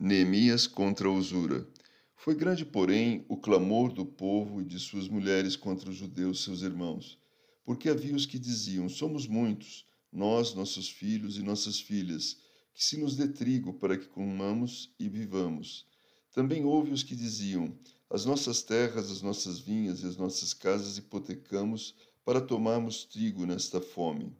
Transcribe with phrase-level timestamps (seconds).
[0.00, 1.66] Neemias contra a usura.
[2.14, 6.62] Foi grande, porém, o clamor do povo e de suas mulheres contra os judeus, seus
[6.62, 7.18] irmãos,
[7.64, 12.36] porque havia os que diziam: Somos muitos, nós, nossos filhos e nossas filhas,
[12.72, 15.84] que se nos dê trigo para que comamos e vivamos.
[16.32, 17.76] Também houve os que diziam:
[18.08, 21.92] As nossas terras, as nossas vinhas e as nossas casas hipotecamos
[22.24, 24.32] para tomarmos trigo nesta fome.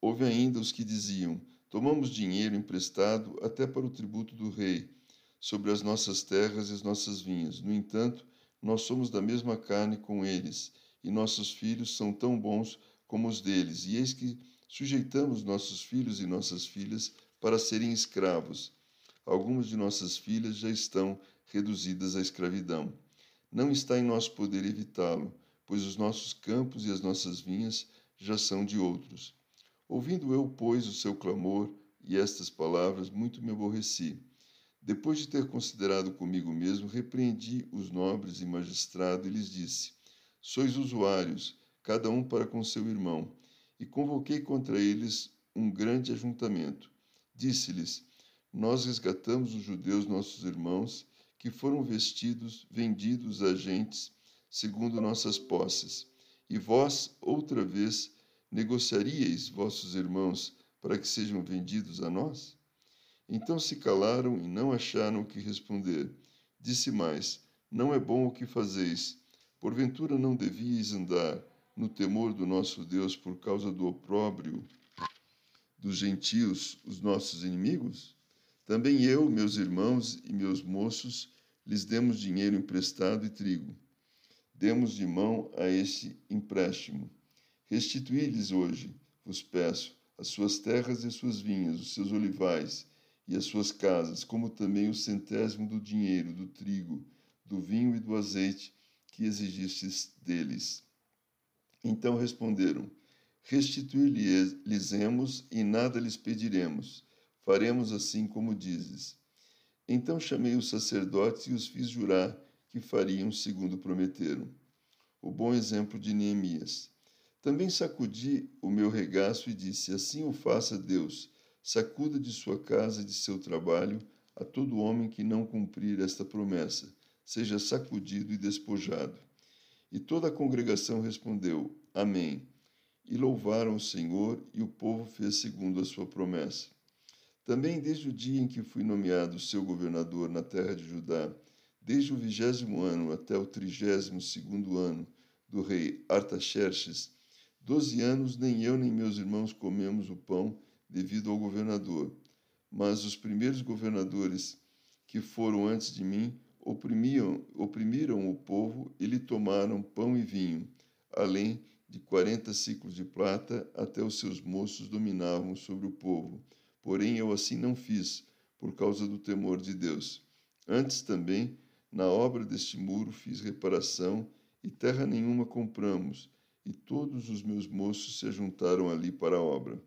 [0.00, 1.40] Houve ainda os que diziam:
[1.70, 4.90] Tomamos dinheiro emprestado até para o tributo do rei,
[5.38, 7.60] sobre as nossas terras e as nossas vinhas.
[7.60, 8.26] No entanto,
[8.60, 10.72] nós somos da mesma carne com eles,
[11.04, 13.86] e nossos filhos são tão bons como os deles.
[13.86, 18.72] E eis que sujeitamos nossos filhos e nossas filhas para serem escravos.
[19.24, 22.92] Algumas de nossas filhas já estão reduzidas à escravidão.
[23.50, 25.32] Não está em nosso poder evitá-lo,
[25.64, 27.86] pois os nossos campos e as nossas vinhas
[28.18, 29.38] já são de outros.
[29.90, 31.68] Ouvindo eu, pois, o seu clamor
[32.04, 34.16] e estas palavras, muito me aborreci.
[34.80, 39.90] Depois de ter considerado comigo mesmo, repreendi os nobres e magistrado e lhes disse:
[40.40, 43.32] Sois usuários, cada um para com seu irmão.
[43.80, 46.88] E convoquei contra eles um grande ajuntamento.
[47.34, 48.04] Disse-lhes:
[48.52, 51.04] Nós resgatamos os judeus, nossos irmãos,
[51.36, 54.12] que foram vestidos, vendidos a gentes,
[54.48, 56.06] segundo nossas posses.
[56.48, 58.12] E vós, outra vez,
[58.52, 62.58] Negociaríeis vossos irmãos para que sejam vendidos a nós?
[63.28, 66.12] Então se calaram e não acharam o que responder.
[66.58, 69.16] Disse mais: Não é bom o que fazeis.
[69.60, 71.40] Porventura não devíeis andar
[71.76, 74.66] no temor do nosso Deus por causa do opróbrio
[75.78, 78.16] dos gentios, os nossos inimigos?
[78.66, 81.32] Também eu, meus irmãos e meus moços,
[81.64, 83.76] lhes demos dinheiro emprestado e trigo.
[84.52, 87.08] Demos de mão a este empréstimo
[87.70, 92.84] Restituí-lhes hoje, vos peço, as suas terras e as suas vinhas, os seus olivais
[93.28, 97.06] e as suas casas, como também o centésimo do dinheiro, do trigo,
[97.44, 98.74] do vinho e do azeite
[99.12, 100.82] que exigistes deles.
[101.84, 102.90] Então responderam:
[103.44, 107.04] Restituir-lhes-emos e nada lhes pediremos.
[107.44, 109.16] Faremos assim como dizes.
[109.86, 112.36] Então chamei os sacerdotes e os fiz jurar
[112.68, 114.52] que fariam segundo prometeram.
[115.22, 116.90] O bom exemplo de Neemias.
[117.42, 121.30] Também sacudi o meu regaço e disse: Assim o faça Deus,
[121.62, 123.98] sacuda de sua casa e de seu trabalho
[124.36, 126.92] a todo homem que não cumprir esta promessa,
[127.24, 129.18] seja sacudido e despojado.
[129.90, 132.46] E toda a congregação respondeu: Amém.
[133.06, 136.68] E louvaram o Senhor, e o povo fez segundo a sua promessa.
[137.46, 141.34] Também desde o dia em que fui nomeado seu governador na terra de Judá,
[141.80, 145.06] desde o vigésimo ano até o trigésimo segundo ano
[145.48, 147.10] do rei Artaxerxes,
[147.60, 150.58] Doze anos nem eu nem meus irmãos comemos o pão
[150.88, 152.12] devido ao governador.
[152.70, 154.58] Mas os primeiros governadores
[155.06, 160.68] que foram antes de mim oprimiam, oprimiram o povo e lhe tomaram pão e vinho,
[161.12, 166.40] além de quarenta ciclos de prata, até os seus moços dominavam sobre o povo.
[166.82, 168.24] Porém eu assim não fiz,
[168.58, 170.24] por causa do temor de Deus.
[170.68, 171.58] Antes também,
[171.90, 174.28] na obra deste muro fiz reparação,
[174.62, 176.30] e terra nenhuma compramos,
[176.64, 179.82] e todos os meus moços se juntaram ali para a obra.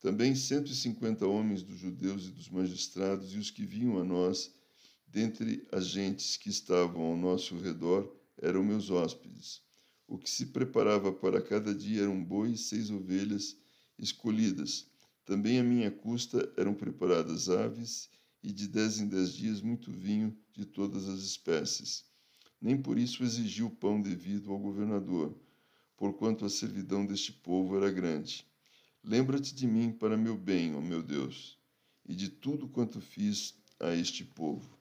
[0.00, 4.04] Também cento e cinquenta homens dos judeus e dos magistrados e os que vinham a
[4.04, 4.54] nós,
[5.06, 9.60] dentre as gentes que estavam ao nosso redor, eram meus hóspedes.
[10.08, 13.56] O que se preparava para cada dia eram bois e seis ovelhas
[13.98, 14.86] escolhidas.
[15.24, 18.08] Também à minha custa eram preparadas aves,
[18.42, 22.06] e de dez em dez dias muito vinho de todas as espécies.
[22.60, 25.38] Nem por isso exigi o pão devido ao governador
[26.00, 28.46] porquanto a servidão deste povo era grande.
[29.04, 31.58] Lembra-te de mim para meu bem, ó meu Deus,
[32.08, 34.74] e de tudo quanto fiz a este povo.